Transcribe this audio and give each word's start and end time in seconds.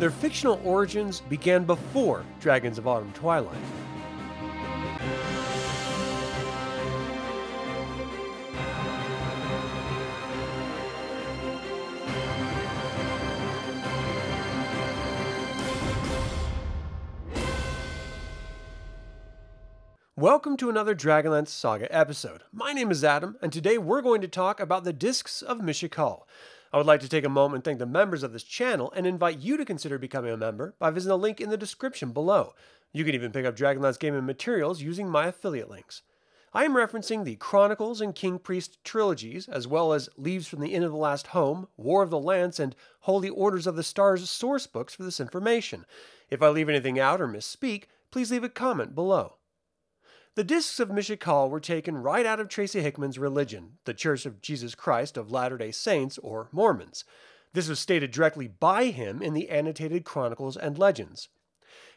Their 0.00 0.10
fictional 0.10 0.58
origins 0.64 1.20
began 1.20 1.64
before 1.64 2.24
Dragons 2.40 2.78
of 2.78 2.88
Autumn 2.88 3.12
Twilight. 3.12 3.54
Welcome 20.16 20.56
to 20.56 20.70
another 20.70 20.94
Dragonlance 20.94 21.48
Saga 21.48 21.94
episode. 21.94 22.44
My 22.50 22.72
name 22.72 22.90
is 22.90 23.04
Adam, 23.04 23.36
and 23.42 23.52
today 23.52 23.76
we're 23.76 24.00
going 24.00 24.22
to 24.22 24.28
talk 24.28 24.60
about 24.60 24.84
the 24.84 24.94
Discs 24.94 25.42
of 25.42 25.58
Mishakal. 25.58 26.22
I 26.72 26.76
would 26.76 26.86
like 26.86 27.00
to 27.00 27.08
take 27.08 27.24
a 27.24 27.28
moment 27.28 27.56
and 27.56 27.64
thank 27.64 27.78
the 27.80 27.86
members 27.86 28.22
of 28.22 28.32
this 28.32 28.44
channel 28.44 28.92
and 28.94 29.06
invite 29.06 29.40
you 29.40 29.56
to 29.56 29.64
consider 29.64 29.98
becoming 29.98 30.32
a 30.32 30.36
member 30.36 30.74
by 30.78 30.90
visiting 30.90 31.08
the 31.08 31.18
link 31.18 31.40
in 31.40 31.50
the 31.50 31.56
description 31.56 32.12
below. 32.12 32.54
You 32.92 33.04
can 33.04 33.14
even 33.14 33.32
pick 33.32 33.44
up 33.44 33.56
Dragonlance 33.56 33.98
gaming 33.98 34.24
materials 34.24 34.80
using 34.80 35.08
my 35.08 35.26
affiliate 35.26 35.68
links. 35.68 36.02
I 36.52 36.64
am 36.64 36.74
referencing 36.74 37.24
the 37.24 37.36
Chronicles 37.36 38.00
and 38.00 38.14
King 38.14 38.38
Priest 38.38 38.82
trilogies, 38.82 39.48
as 39.48 39.68
well 39.68 39.92
as 39.92 40.08
Leaves 40.16 40.48
from 40.48 40.60
the 40.60 40.74
Inn 40.74 40.82
of 40.82 40.90
the 40.90 40.96
Last 40.96 41.28
Home, 41.28 41.68
War 41.76 42.02
of 42.02 42.10
the 42.10 42.18
Lance, 42.18 42.58
and 42.58 42.74
Holy 43.00 43.28
Orders 43.28 43.68
of 43.68 43.76
the 43.76 43.84
Stars 43.84 44.28
source 44.28 44.66
books 44.66 44.94
for 44.94 45.04
this 45.04 45.20
information. 45.20 45.86
If 46.28 46.42
I 46.42 46.48
leave 46.48 46.68
anything 46.68 46.98
out 46.98 47.20
or 47.20 47.28
misspeak, 47.28 47.84
please 48.10 48.32
leave 48.32 48.42
a 48.42 48.48
comment 48.48 48.96
below. 48.96 49.36
The 50.36 50.44
discs 50.44 50.78
of 50.78 50.90
Mishakal 50.90 51.50
were 51.50 51.58
taken 51.58 51.98
right 51.98 52.24
out 52.24 52.38
of 52.38 52.48
Tracy 52.48 52.80
Hickman's 52.80 53.18
religion, 53.18 53.78
the 53.84 53.92
Church 53.92 54.24
of 54.24 54.40
Jesus 54.40 54.76
Christ 54.76 55.16
of 55.16 55.32
Latter 55.32 55.58
day 55.58 55.72
Saints, 55.72 56.18
or 56.18 56.48
Mormons. 56.52 57.04
This 57.52 57.68
was 57.68 57.80
stated 57.80 58.12
directly 58.12 58.46
by 58.46 58.86
him 58.86 59.22
in 59.22 59.34
the 59.34 59.50
annotated 59.50 60.04
chronicles 60.04 60.56
and 60.56 60.78
legends. 60.78 61.28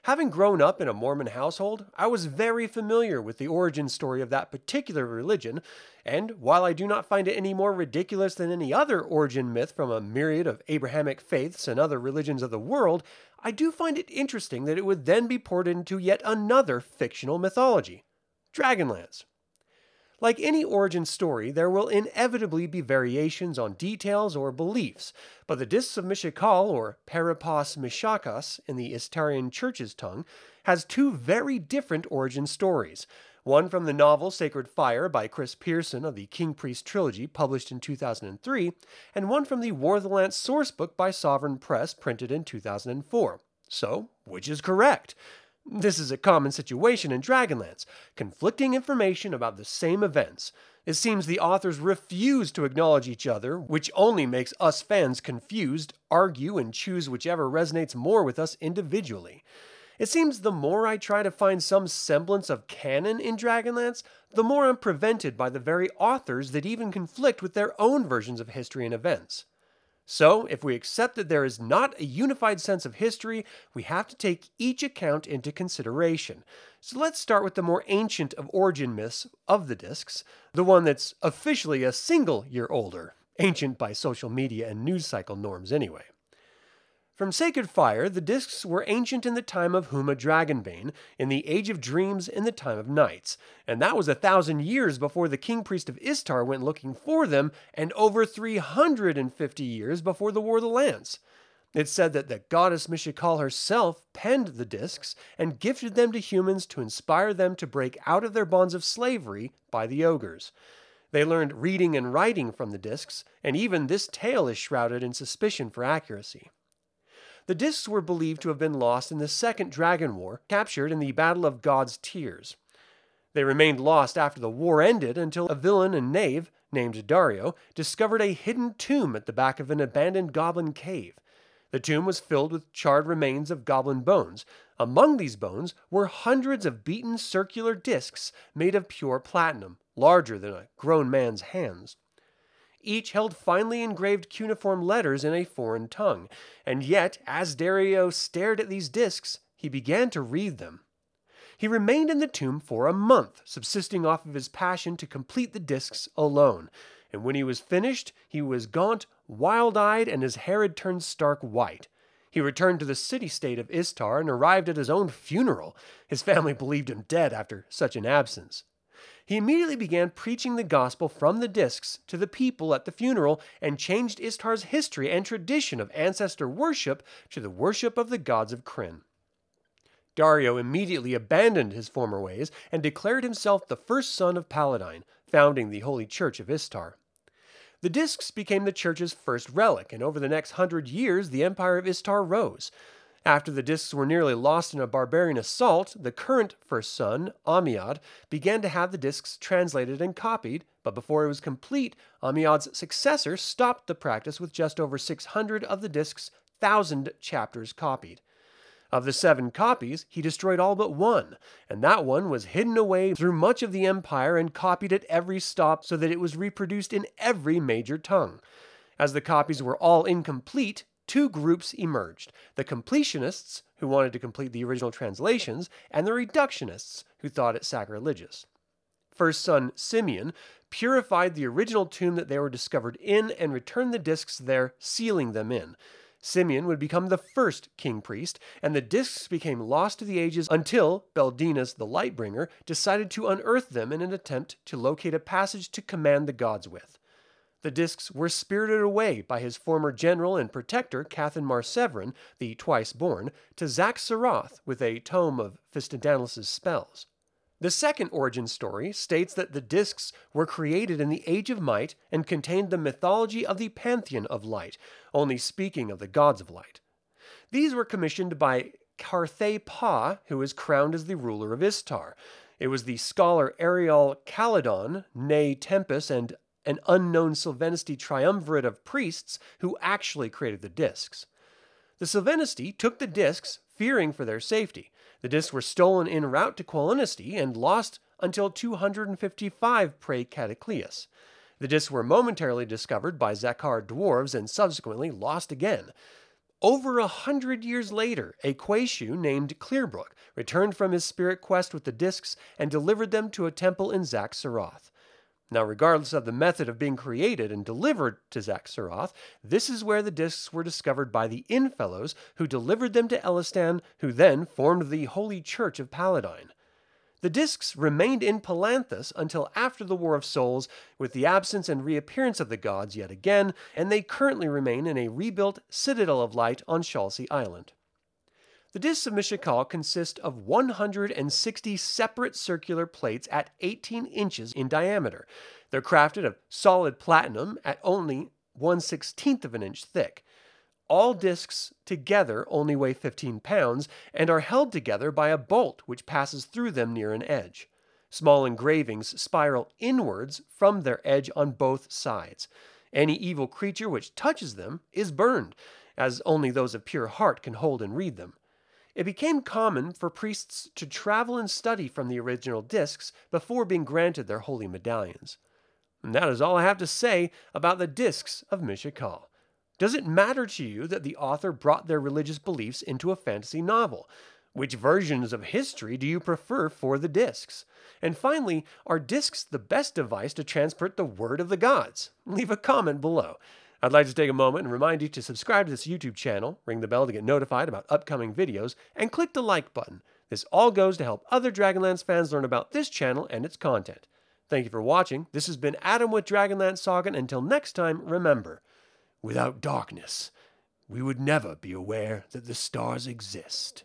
Having 0.03 0.31
grown 0.31 0.63
up 0.63 0.81
in 0.81 0.87
a 0.87 0.93
Mormon 0.93 1.27
household, 1.27 1.85
I 1.95 2.07
was 2.07 2.25
very 2.25 2.65
familiar 2.65 3.21
with 3.21 3.37
the 3.37 3.47
origin 3.47 3.87
story 3.87 4.19
of 4.19 4.31
that 4.31 4.51
particular 4.51 5.05
religion, 5.05 5.61
and 6.03 6.31
while 6.31 6.65
I 6.65 6.73
do 6.73 6.87
not 6.87 7.05
find 7.05 7.27
it 7.27 7.37
any 7.37 7.53
more 7.53 7.71
ridiculous 7.71 8.33
than 8.33 8.51
any 8.51 8.73
other 8.73 8.99
origin 8.99 9.53
myth 9.53 9.73
from 9.75 9.91
a 9.91 10.01
myriad 10.01 10.47
of 10.47 10.63
Abrahamic 10.67 11.21
faiths 11.21 11.67
and 11.67 11.79
other 11.79 11.99
religions 11.99 12.41
of 12.41 12.49
the 12.49 12.57
world, 12.57 13.03
I 13.43 13.51
do 13.51 13.71
find 13.71 13.95
it 13.95 14.09
interesting 14.09 14.65
that 14.65 14.79
it 14.79 14.85
would 14.85 15.05
then 15.05 15.27
be 15.27 15.37
poured 15.37 15.67
into 15.67 15.99
yet 15.99 16.21
another 16.25 16.79
fictional 16.79 17.37
mythology. 17.37 18.03
Dragonlance. 18.53 19.23
Like 20.21 20.39
any 20.39 20.63
origin 20.63 21.05
story, 21.05 21.51
there 21.51 21.69
will 21.69 21.89
inevitably 21.89 22.65
be 22.65 22.79
variations 22.79 23.59
on 23.59 23.73
details 23.73 24.37
or 24.37 24.53
beliefs, 24.53 25.11
but 25.47 25.59
the 25.59 25.65
Discs 25.65 25.97
of 25.97 26.05
Mishakal, 26.05 26.67
or 26.67 26.97
Parapos 27.05 27.75
Mishakas 27.75 28.61
in 28.65 28.77
the 28.77 28.93
Istarian 28.93 29.51
Church's 29.51 29.93
tongue, 29.93 30.23
has 30.63 30.85
two 30.85 31.11
very 31.11 31.59
different 31.59 32.05
origin 32.09 32.47
stories. 32.47 33.05
One 33.43 33.67
from 33.67 33.83
the 33.83 33.91
novel 33.91 34.31
Sacred 34.31 34.69
Fire 34.69 35.09
by 35.09 35.27
Chris 35.27 35.55
Pierson 35.55 36.05
of 36.05 36.15
the 36.15 36.27
King 36.27 36.53
Priest 36.53 36.85
trilogy, 36.85 37.27
published 37.27 37.69
in 37.69 37.81
2003, 37.81 38.71
and 39.13 39.27
one 39.27 39.43
from 39.43 39.59
the 39.59 39.73
War 39.73 39.97
of 39.97 40.03
the 40.03 40.09
Lance 40.09 40.37
sourcebook 40.37 40.95
by 40.95 41.11
Sovereign 41.11 41.57
Press, 41.57 41.93
printed 41.93 42.31
in 42.31 42.45
2004. 42.45 43.41
So, 43.67 44.07
which 44.23 44.47
is 44.47 44.61
correct? 44.61 45.15
This 45.65 45.97
is 45.97 46.11
a 46.11 46.17
common 46.17 46.51
situation 46.51 47.11
in 47.11 47.21
Dragonlance 47.21 47.85
conflicting 48.15 48.73
information 48.73 49.33
about 49.33 49.57
the 49.57 49.65
same 49.65 50.03
events. 50.03 50.51
It 50.85 50.95
seems 50.95 51.25
the 51.25 51.39
authors 51.39 51.79
refuse 51.79 52.51
to 52.51 52.65
acknowledge 52.65 53.07
each 53.07 53.25
other, 53.25 53.57
which 53.57 53.89
only 53.95 54.25
makes 54.25 54.53
us 54.59 54.81
fans 54.81 55.21
confused, 55.21 55.93
argue, 56.11 56.57
and 56.57 56.73
choose 56.73 57.09
whichever 57.09 57.49
resonates 57.49 57.95
more 57.95 58.23
with 58.23 58.37
us 58.37 58.57
individually. 58.59 59.43
It 59.97 60.09
seems 60.09 60.41
the 60.41 60.51
more 60.51 60.85
I 60.85 60.97
try 60.97 61.23
to 61.23 61.31
find 61.31 61.63
some 61.63 61.87
semblance 61.87 62.49
of 62.49 62.67
canon 62.67 63.21
in 63.21 63.37
Dragonlance, 63.37 64.03
the 64.33 64.43
more 64.43 64.65
I'm 64.65 64.75
prevented 64.75 65.37
by 65.37 65.49
the 65.49 65.59
very 65.59 65.89
authors 65.97 66.51
that 66.51 66.65
even 66.65 66.91
conflict 66.91 67.41
with 67.41 67.53
their 67.53 67.79
own 67.81 68.05
versions 68.05 68.41
of 68.41 68.49
history 68.49 68.85
and 68.85 68.93
events. 68.93 69.45
So, 70.05 70.45
if 70.47 70.63
we 70.63 70.75
accept 70.75 71.15
that 71.15 71.29
there 71.29 71.45
is 71.45 71.61
not 71.61 71.99
a 71.99 72.05
unified 72.05 72.59
sense 72.59 72.85
of 72.85 72.95
history, 72.95 73.45
we 73.73 73.83
have 73.83 74.07
to 74.07 74.15
take 74.15 74.49
each 74.59 74.83
account 74.83 75.25
into 75.25 75.51
consideration. 75.51 76.43
So, 76.81 76.99
let's 76.99 77.19
start 77.19 77.43
with 77.43 77.55
the 77.55 77.61
more 77.61 77.85
ancient 77.87 78.33
of 78.33 78.49
origin 78.51 78.95
myths 78.95 79.27
of 79.47 79.67
the 79.67 79.75
discs, 79.75 80.25
the 80.53 80.63
one 80.63 80.83
that's 80.83 81.15
officially 81.21 81.83
a 81.83 81.93
single 81.93 82.45
year 82.49 82.67
older, 82.69 83.15
ancient 83.39 83.77
by 83.77 83.93
social 83.93 84.29
media 84.29 84.69
and 84.69 84.83
news 84.83 85.05
cycle 85.05 85.37
norms 85.37 85.71
anyway. 85.71 86.03
From 87.15 87.31
Sacred 87.31 87.69
Fire, 87.69 88.09
the 88.09 88.21
discs 88.21 88.65
were 88.65 88.83
ancient 88.87 89.23
in 89.23 89.35
the 89.35 89.43
time 89.43 89.75
of 89.75 89.89
Huma 89.89 90.15
Dragonbane, 90.15 90.91
in 91.19 91.29
the 91.29 91.47
Age 91.47 91.69
of 91.69 91.79
Dreams, 91.79 92.27
in 92.27 92.43
the 92.43 92.51
time 92.51 92.79
of 92.79 92.87
Knights, 92.87 93.37
and 93.67 93.79
that 93.79 93.95
was 93.95 94.07
a 94.07 94.15
thousand 94.15 94.63
years 94.63 94.97
before 94.97 95.27
the 95.27 95.37
King 95.37 95.63
Priest 95.63 95.89
of 95.89 95.99
Istar 96.01 96.43
went 96.43 96.63
looking 96.63 96.95
for 96.95 97.27
them, 97.27 97.51
and 97.75 97.93
over 97.93 98.25
350 98.25 99.63
years 99.63 100.01
before 100.01 100.31
the 100.31 100.41
War 100.41 100.57
of 100.57 100.63
the 100.63 100.67
Lance. 100.67 101.19
It's 101.75 101.91
said 101.91 102.13
that 102.13 102.29
the 102.29 102.39
goddess 102.49 102.87
Mishakal 102.87 103.39
herself 103.39 104.01
penned 104.13 104.47
the 104.47 104.65
discs 104.65 105.15
and 105.37 105.59
gifted 105.59 105.93
them 105.93 106.11
to 106.13 106.19
humans 106.19 106.65
to 106.65 106.81
inspire 106.81 107.31
them 107.31 107.55
to 107.57 107.67
break 107.67 107.95
out 108.07 108.23
of 108.23 108.33
their 108.33 108.43
bonds 108.43 108.73
of 108.73 108.83
slavery 108.83 109.51
by 109.69 109.85
the 109.85 110.03
ogres. 110.03 110.51
They 111.11 111.23
learned 111.23 111.61
reading 111.61 111.95
and 111.95 112.11
writing 112.11 112.51
from 112.51 112.71
the 112.71 112.79
discs, 112.79 113.23
and 113.43 113.55
even 113.55 113.85
this 113.85 114.09
tale 114.11 114.47
is 114.47 114.57
shrouded 114.57 115.03
in 115.03 115.13
suspicion 115.13 115.69
for 115.69 115.83
accuracy. 115.83 116.49
The 117.45 117.55
discs 117.55 117.89
were 117.89 118.01
believed 118.01 118.41
to 118.43 118.49
have 118.49 118.57
been 118.57 118.79
lost 118.79 119.11
in 119.11 119.17
the 119.17 119.27
Second 119.27 119.71
Dragon 119.71 120.15
War, 120.15 120.41
captured 120.47 120.91
in 120.91 120.99
the 120.99 121.11
Battle 121.11 121.45
of 121.45 121.61
God's 121.61 121.97
Tears. 121.97 122.55
They 123.33 123.43
remained 123.43 123.79
lost 123.79 124.17
after 124.17 124.39
the 124.39 124.49
war 124.49 124.81
ended 124.81 125.17
until 125.17 125.47
a 125.47 125.55
villain 125.55 125.93
and 125.93 126.11
knave 126.11 126.51
named 126.71 127.05
Dario 127.05 127.55
discovered 127.75 128.21
a 128.21 128.33
hidden 128.33 128.75
tomb 128.75 129.15
at 129.15 129.25
the 129.25 129.33
back 129.33 129.59
of 129.59 129.69
an 129.69 129.81
abandoned 129.81 130.31
goblin 130.31 130.71
cave. 130.71 131.15
The 131.71 131.79
tomb 131.79 132.05
was 132.05 132.19
filled 132.19 132.51
with 132.51 132.71
charred 132.71 133.07
remains 133.07 133.51
of 133.51 133.65
goblin 133.65 134.01
bones. 134.01 134.45
Among 134.79 135.17
these 135.17 135.35
bones 135.35 135.73
were 135.89 136.05
hundreds 136.05 136.65
of 136.65 136.83
beaten 136.83 137.17
circular 137.17 137.75
discs 137.75 138.31
made 138.55 138.75
of 138.75 138.87
pure 138.87 139.19
platinum, 139.19 139.77
larger 139.95 140.37
than 140.39 140.53
a 140.53 140.67
grown 140.77 141.09
man's 141.09 141.41
hands. 141.41 141.97
Each 142.85 143.13
held 143.13 143.35
finely 143.35 143.81
engraved 143.81 144.29
cuneiform 144.29 144.81
letters 144.83 145.23
in 145.23 145.33
a 145.33 145.45
foreign 145.45 145.87
tongue, 145.87 146.27
and 146.65 146.83
yet, 146.83 147.17
as 147.25 147.55
Dario 147.55 148.09
stared 148.09 148.59
at 148.59 148.67
these 148.67 148.89
discs, 148.89 149.39
he 149.55 149.69
began 149.69 150.09
to 150.09 150.21
read 150.21 150.57
them. 150.57 150.81
He 151.57 151.69
remained 151.69 152.09
in 152.09 152.19
the 152.19 152.27
tomb 152.27 152.59
for 152.59 152.87
a 152.87 152.93
month, 152.93 153.41
subsisting 153.45 154.05
off 154.05 154.25
of 154.25 154.33
his 154.33 154.49
passion 154.49 154.97
to 154.97 155.07
complete 155.07 155.53
the 155.53 155.61
discs 155.61 156.09
alone. 156.17 156.69
And 157.13 157.23
when 157.23 157.35
he 157.35 157.43
was 157.43 157.61
finished, 157.61 158.11
he 158.27 158.41
was 158.41 158.65
gaunt, 158.65 159.05
wild 159.27 159.77
eyed, 159.77 160.09
and 160.09 160.21
his 160.21 160.35
hair 160.35 160.61
had 160.61 160.75
turned 160.75 161.03
stark 161.03 161.39
white. 161.39 161.87
He 162.29 162.41
returned 162.41 162.79
to 162.79 162.85
the 162.85 162.95
city 162.95 163.29
state 163.29 163.59
of 163.59 163.71
Istar 163.71 164.19
and 164.19 164.29
arrived 164.29 164.67
at 164.67 164.75
his 164.75 164.89
own 164.89 165.07
funeral. 165.07 165.77
His 166.07 166.21
family 166.21 166.53
believed 166.53 166.89
him 166.89 167.05
dead 167.07 167.31
after 167.31 167.65
such 167.69 167.95
an 167.95 168.05
absence 168.05 168.63
he 169.25 169.37
immediately 169.37 169.75
began 169.75 170.09
preaching 170.09 170.55
the 170.55 170.63
gospel 170.63 171.07
from 171.07 171.39
the 171.39 171.47
discs 171.47 171.99
to 172.07 172.17
the 172.17 172.27
people 172.27 172.73
at 172.75 172.85
the 172.85 172.91
funeral 172.91 173.41
and 173.61 173.79
changed 173.79 174.19
Istar's 174.19 174.63
history 174.63 175.11
and 175.11 175.25
tradition 175.25 175.79
of 175.79 175.91
ancestor 175.93 176.47
worship 176.47 177.03
to 177.31 177.39
the 177.39 177.49
worship 177.49 177.97
of 177.97 178.09
the 178.09 178.17
gods 178.17 178.51
of 178.51 178.63
Krynn. 178.63 179.01
Dario 180.15 180.57
immediately 180.57 181.13
abandoned 181.13 181.73
his 181.73 181.89
former 181.89 182.21
ways 182.21 182.51
and 182.71 182.83
declared 182.83 183.23
himself 183.23 183.67
the 183.67 183.75
first 183.75 184.13
son 184.13 184.37
of 184.37 184.49
Paladine, 184.49 185.03
founding 185.25 185.69
the 185.69 185.79
Holy 185.79 186.05
Church 186.05 186.39
of 186.39 186.49
Istar. 186.49 186.97
The 187.81 187.89
discs 187.89 188.31
became 188.31 188.65
the 188.65 188.71
church's 188.71 189.13
first 189.13 189.49
relic, 189.49 189.91
and 189.91 190.03
over 190.03 190.19
the 190.19 190.29
next 190.29 190.51
hundred 190.51 190.87
years 190.87 191.31
the 191.31 191.43
empire 191.43 191.77
of 191.77 191.87
Istar 191.87 192.23
rose. 192.23 192.71
After 193.25 193.51
the 193.51 193.63
discs 193.63 193.93
were 193.93 194.05
nearly 194.05 194.33
lost 194.33 194.73
in 194.73 194.81
a 194.81 194.87
barbarian 194.87 195.37
assault, 195.37 195.95
the 195.97 196.11
current 196.11 196.55
first 196.65 196.93
son, 196.93 197.31
Amiad, 197.47 197.99
began 198.29 198.61
to 198.61 198.67
have 198.67 198.91
the 198.91 198.97
discs 198.97 199.37
translated 199.37 200.01
and 200.01 200.13
copied, 200.13 200.65
but 200.83 200.93
before 200.93 201.23
it 201.23 201.29
was 201.29 201.39
complete, 201.39 201.95
Amiad's 202.21 202.77
successor 202.77 203.37
stopped 203.37 203.87
the 203.87 203.95
practice 203.95 204.41
with 204.41 204.51
just 204.51 204.77
over 204.77 204.97
600 204.97 205.63
of 205.63 205.79
the 205.79 205.87
discs' 205.87 206.31
thousand 206.59 207.11
chapters 207.21 207.71
copied. 207.71 208.19
Of 208.91 209.05
the 209.05 209.13
seven 209.13 209.51
copies, 209.51 210.05
he 210.09 210.21
destroyed 210.21 210.59
all 210.59 210.75
but 210.75 210.93
one, 210.93 211.37
and 211.69 211.81
that 211.81 212.03
one 212.03 212.29
was 212.29 212.45
hidden 212.45 212.77
away 212.77 213.13
through 213.15 213.31
much 213.31 213.63
of 213.63 213.71
the 213.71 213.85
empire 213.85 214.37
and 214.37 214.53
copied 214.53 214.91
at 214.91 215.05
every 215.05 215.39
stop 215.39 215.85
so 215.85 215.95
that 215.95 216.11
it 216.11 216.19
was 216.19 216.35
reproduced 216.35 216.91
in 216.91 217.07
every 217.17 217.59
major 217.59 217.97
tongue. 217.97 218.41
As 218.99 219.13
the 219.13 219.21
copies 219.21 219.63
were 219.63 219.77
all 219.77 220.03
incomplete, 220.03 220.83
two 221.07 221.29
groups 221.29 221.73
emerged 221.73 222.31
the 222.55 222.63
completionists, 222.63 223.63
who 223.77 223.87
wanted 223.87 224.13
to 224.13 224.19
complete 224.19 224.51
the 224.51 224.63
original 224.63 224.91
translations, 224.91 225.69
and 225.91 226.07
the 226.07 226.11
reductionists, 226.11 227.03
who 227.19 227.29
thought 227.29 227.55
it 227.55 227.65
sacrilegious. 227.65 228.45
First 229.13 229.41
son 229.41 229.71
Simeon 229.75 230.33
purified 230.69 231.35
the 231.35 231.45
original 231.45 231.85
tomb 231.85 232.15
that 232.15 232.29
they 232.29 232.39
were 232.39 232.49
discovered 232.49 232.97
in 232.99 233.31
and 233.31 233.53
returned 233.53 233.93
the 233.93 233.99
discs 233.99 234.37
there, 234.37 234.73
sealing 234.79 235.33
them 235.33 235.51
in. 235.51 235.75
Simeon 236.19 236.65
would 236.67 236.79
become 236.79 237.07
the 237.07 237.17
first 237.17 237.67
king 237.75 238.01
priest, 238.01 238.39
and 238.61 238.73
the 238.73 238.81
discs 238.81 239.27
became 239.27 239.59
lost 239.59 239.99
to 239.99 240.05
the 240.05 240.19
ages 240.19 240.47
until 240.49 241.05
Beldinas 241.13 241.75
the 241.75 241.85
Lightbringer 241.85 242.47
decided 242.65 243.11
to 243.11 243.27
unearth 243.27 243.69
them 243.69 243.91
in 243.91 244.01
an 244.01 244.13
attempt 244.13 244.55
to 244.65 244.77
locate 244.77 245.13
a 245.13 245.19
passage 245.19 245.69
to 245.71 245.81
command 245.81 246.27
the 246.27 246.33
gods 246.33 246.67
with. 246.67 246.97
The 247.63 247.71
discs 247.71 248.11
were 248.11 248.29
spirited 248.29 248.81
away 248.81 249.21
by 249.21 249.39
his 249.39 249.57
former 249.57 249.91
general 249.93 250.35
and 250.35 250.51
protector, 250.51 251.03
Cathan 251.03 251.45
Marseverin, 251.45 252.13
the 252.37 252.55
twice 252.55 252.93
born, 252.93 253.31
to 253.55 253.65
Xak 253.65 253.95
Tsaroth 253.95 254.59
with 254.65 254.81
a 254.81 254.99
tome 254.99 255.39
of 255.39 255.57
Fistandantilus' 255.73 256.47
spells. 256.47 257.07
The 257.61 257.71
second 257.71 258.09
origin 258.09 258.47
story 258.47 258.91
states 258.91 259.33
that 259.35 259.53
the 259.53 259.61
discs 259.61 260.11
were 260.33 260.45
created 260.45 260.99
in 260.99 261.07
the 261.07 261.23
Age 261.25 261.49
of 261.49 261.61
Might 261.61 261.95
and 262.11 262.27
contained 262.27 262.69
the 262.69 262.77
mythology 262.77 263.45
of 263.45 263.57
the 263.57 263.69
Pantheon 263.69 264.25
of 264.25 264.43
Light, 264.43 264.77
only 265.13 265.37
speaking 265.37 265.89
of 265.89 265.99
the 265.99 266.07
gods 266.07 266.41
of 266.41 266.51
light. 266.51 266.81
These 267.51 267.73
were 267.73 267.85
commissioned 267.85 268.37
by 268.37 268.73
Carthay 268.97 269.59
Pa, 269.59 270.19
who 270.25 270.37
was 270.37 270.51
crowned 270.51 270.93
as 270.93 271.05
the 271.05 271.15
ruler 271.15 271.53
of 271.53 271.63
Istar. 271.63 272.17
It 272.59 272.67
was 272.67 272.83
the 272.83 272.97
scholar 272.97 273.55
Ariel 273.57 274.17
Caledon, 274.25 275.05
nay 275.15 275.55
Tempus, 275.55 276.11
and 276.11 276.35
an 276.65 276.79
unknown 276.87 277.33
Silvanesti 277.33 277.97
triumvirate 277.97 278.65
of 278.65 278.83
priests 278.83 279.39
who 279.59 279.77
actually 279.81 280.29
created 280.29 280.61
the 280.61 280.69
discs. 280.69 281.25
The 281.99 282.05
Silvanesti 282.05 282.77
took 282.77 282.99
the 282.99 283.07
discs, 283.07 283.59
fearing 283.75 284.11
for 284.11 284.25
their 284.25 284.39
safety. 284.39 284.91
The 285.21 285.29
discs 285.29 285.53
were 285.53 285.61
stolen 285.61 286.07
en 286.07 286.25
route 286.25 286.57
to 286.57 286.63
Qualinesti 286.63 287.41
and 287.41 287.55
lost 287.55 287.99
until 288.19 288.49
255 288.49 289.99
pre 289.99 290.25
Cataclysm. 290.25 291.09
The 291.59 291.67
discs 291.67 291.91
were 291.91 292.03
momentarily 292.03 292.65
discovered 292.65 293.17
by 293.17 293.33
Zhakar 293.33 293.85
dwarves 293.85 294.35
and 294.35 294.49
subsequently 294.49 295.11
lost 295.11 295.51
again. 295.51 295.93
Over 296.61 296.99
a 296.99 297.07
hundred 297.07 297.63
years 297.63 297.91
later, 297.91 298.35
a 298.43 298.53
Que-shu 298.53 299.15
named 299.15 299.59
Clearbrook 299.59 300.13
returned 300.35 300.75
from 300.75 300.93
his 300.93 301.03
spirit 301.03 301.41
quest 301.41 301.73
with 301.73 301.83
the 301.83 301.91
discs 301.91 302.35
and 302.57 302.71
delivered 302.71 303.11
them 303.11 303.29
to 303.31 303.45
a 303.45 303.51
temple 303.51 303.91
in 303.91 304.01
Xak 304.01 304.31
Tsaroth. 304.31 304.89
Now, 305.53 305.63
regardless 305.63 306.13
of 306.13 306.25
the 306.25 306.31
method 306.31 306.67
of 306.67 306.79
being 306.79 306.95
created 306.95 307.51
and 307.51 307.63
delivered 307.63 308.17
to 308.31 308.39
Xak 308.39 308.63
Tsaroth, 308.63 309.13
this 309.43 309.69
is 309.69 309.83
where 309.83 310.01
the 310.01 310.09
discs 310.09 310.51
were 310.51 310.63
discovered 310.63 311.11
by 311.11 311.27
the 311.27 311.45
Innfellows, 311.47 312.15
who 312.37 312.47
delivered 312.47 312.93
them 312.93 313.07
to 313.09 313.19
Elistan, 313.19 313.81
who 313.99 314.11
then 314.11 314.47
formed 314.47 314.89
the 314.89 315.05
Holy 315.05 315.41
Church 315.41 315.79
of 315.79 315.91
Paladine. 315.91 316.51
The 317.21 317.29
discs 317.29 317.75
remained 317.75 318.23
in 318.23 318.41
Palanthas 318.41 319.13
until 319.15 319.51
after 319.55 319.83
the 319.83 319.95
War 319.95 320.15
of 320.15 320.25
Souls, 320.25 320.67
with 320.97 321.13
the 321.13 321.27
absence 321.27 321.69
and 321.69 321.85
reappearance 321.85 322.39
of 322.39 322.49
the 322.49 322.57
gods 322.57 322.95
yet 322.95 323.11
again, 323.11 323.53
and 323.75 323.91
they 323.91 324.01
currently 324.01 324.47
remain 324.47 324.87
in 324.87 324.97
a 324.97 325.09
rebuilt 325.09 325.59
Citadel 325.69 326.19
of 326.19 326.33
Light 326.33 326.63
on 326.67 326.81
Schallsea 326.81 327.27
Island. 327.29 327.73
The 328.73 328.79
discs 328.79 329.05
of 329.05 329.13
Mishakal 329.13 329.69
consist 329.69 330.17
of 330.19 330.35
160 330.35 331.77
separate 331.77 332.35
circular 332.35 332.87
plates 332.87 333.27
at 333.31 333.51
18 333.61 334.07
inches 334.07 334.51
in 334.51 334.67
diameter. 334.67 335.27
They're 335.69 335.79
crafted 335.79 336.25
of 336.25 336.39
solid 336.49 336.97
platinum 336.97 337.59
at 337.63 337.77
only 337.83 338.31
1 338.53 338.79
16th 338.79 339.45
of 339.45 339.53
an 339.53 339.61
inch 339.61 339.85
thick. 339.85 340.25
All 340.87 341.13
discs 341.13 341.71
together 341.85 342.47
only 342.49 342.75
weigh 342.75 342.93
15 342.93 343.41
pounds 343.41 343.87
and 344.11 344.31
are 344.31 344.39
held 344.39 344.71
together 344.71 345.11
by 345.11 345.29
a 345.29 345.37
bolt 345.37 345.83
which 345.85 346.07
passes 346.07 346.45
through 346.45 346.71
them 346.71 346.93
near 346.93 347.13
an 347.13 347.21
edge. 347.29 347.69
Small 348.09 348.43
engravings 348.43 349.21
spiral 349.21 349.71
inwards 349.77 350.41
from 350.49 350.81
their 350.81 350.99
edge 351.07 351.29
on 351.35 351.51
both 351.51 351.91
sides. 351.91 352.47
Any 352.91 353.17
evil 353.17 353.45
creature 353.45 353.87
which 353.87 354.15
touches 354.15 354.55
them 354.55 354.81
is 354.91 355.11
burned, 355.11 355.55
as 355.95 356.23
only 356.25 356.49
those 356.49 356.73
of 356.73 356.85
pure 356.85 357.07
heart 357.07 357.43
can 357.43 357.53
hold 357.53 357.83
and 357.83 357.95
read 357.95 358.17
them. 358.17 358.33
It 358.95 359.05
became 359.05 359.41
common 359.41 359.91
for 359.91 360.09
priests 360.09 360.69
to 360.75 360.85
travel 360.85 361.37
and 361.37 361.49
study 361.49 361.87
from 361.87 362.09
the 362.09 362.19
original 362.19 362.61
discs 362.61 363.11
before 363.31 363.65
being 363.65 363.83
granted 363.83 364.27
their 364.27 364.39
holy 364.39 364.67
medallions. 364.67 365.37
And 366.03 366.13
that 366.13 366.29
is 366.29 366.41
all 366.41 366.57
I 366.57 366.63
have 366.63 366.77
to 366.79 366.87
say 366.87 367.31
about 367.53 367.79
the 367.79 367.87
discs 367.87 368.43
of 368.49 368.61
Mishakal. 368.61 369.29
Does 369.79 369.95
it 369.95 370.05
matter 370.05 370.45
to 370.45 370.63
you 370.63 370.85
that 370.87 371.03
the 371.03 371.15
author 371.15 371.51
brought 371.51 371.87
their 371.87 371.99
religious 371.99 372.37
beliefs 372.37 372.81
into 372.81 373.11
a 373.11 373.15
fantasy 373.15 373.61
novel? 373.61 374.07
Which 374.53 374.75
versions 374.75 375.33
of 375.33 375.45
history 375.45 375.97
do 375.97 376.05
you 376.05 376.19
prefer 376.19 376.69
for 376.69 376.99
the 376.99 377.07
discs? 377.07 377.65
And 378.01 378.15
finally, 378.15 378.65
are 378.85 378.99
discs 378.99 379.43
the 379.43 379.57
best 379.57 379.95
device 379.95 380.33
to 380.35 380.43
transport 380.43 380.95
the 380.95 381.05
word 381.05 381.39
of 381.39 381.49
the 381.49 381.57
gods? 381.57 382.11
Leave 382.25 382.51
a 382.51 382.57
comment 382.57 383.01
below. 383.01 383.37
I'd 383.83 383.91
like 383.91 384.07
to 384.07 384.13
take 384.13 384.29
a 384.29 384.33
moment 384.33 384.63
and 384.63 384.71
remind 384.71 385.01
you 385.01 385.09
to 385.09 385.21
subscribe 385.21 385.65
to 385.65 385.69
this 385.69 385.85
YouTube 385.85 386.15
channel, 386.15 386.57
ring 386.65 386.79
the 386.79 386.87
bell 386.87 387.05
to 387.05 387.11
get 387.11 387.25
notified 387.25 387.67
about 387.67 387.85
upcoming 387.89 388.33
videos, 388.33 388.75
and 388.95 389.11
click 389.11 389.33
the 389.33 389.43
like 389.43 389.73
button. 389.73 390.01
This 390.29 390.45
all 390.53 390.71
goes 390.71 390.95
to 390.97 391.03
help 391.03 391.25
other 391.29 391.51
Dragonlance 391.51 392.01
fans 392.01 392.31
learn 392.31 392.45
about 392.45 392.71
this 392.71 392.87
channel 392.87 393.27
and 393.29 393.45
its 393.45 393.57
content. 393.57 394.07
Thank 394.49 394.63
you 394.63 394.69
for 394.69 394.81
watching. 394.81 395.27
This 395.33 395.47
has 395.47 395.57
been 395.57 395.75
Adam 395.81 396.11
with 396.11 396.23
Dragonlance 396.23 396.77
Saga. 396.77 397.11
Until 397.11 397.41
next 397.41 397.73
time, 397.73 398.05
remember, 398.05 398.61
without 399.21 399.59
darkness, 399.59 400.31
we 400.87 401.01
would 401.01 401.19
never 401.19 401.57
be 401.57 401.73
aware 401.73 402.23
that 402.31 402.45
the 402.45 402.55
stars 402.55 403.05
exist. 403.05 403.83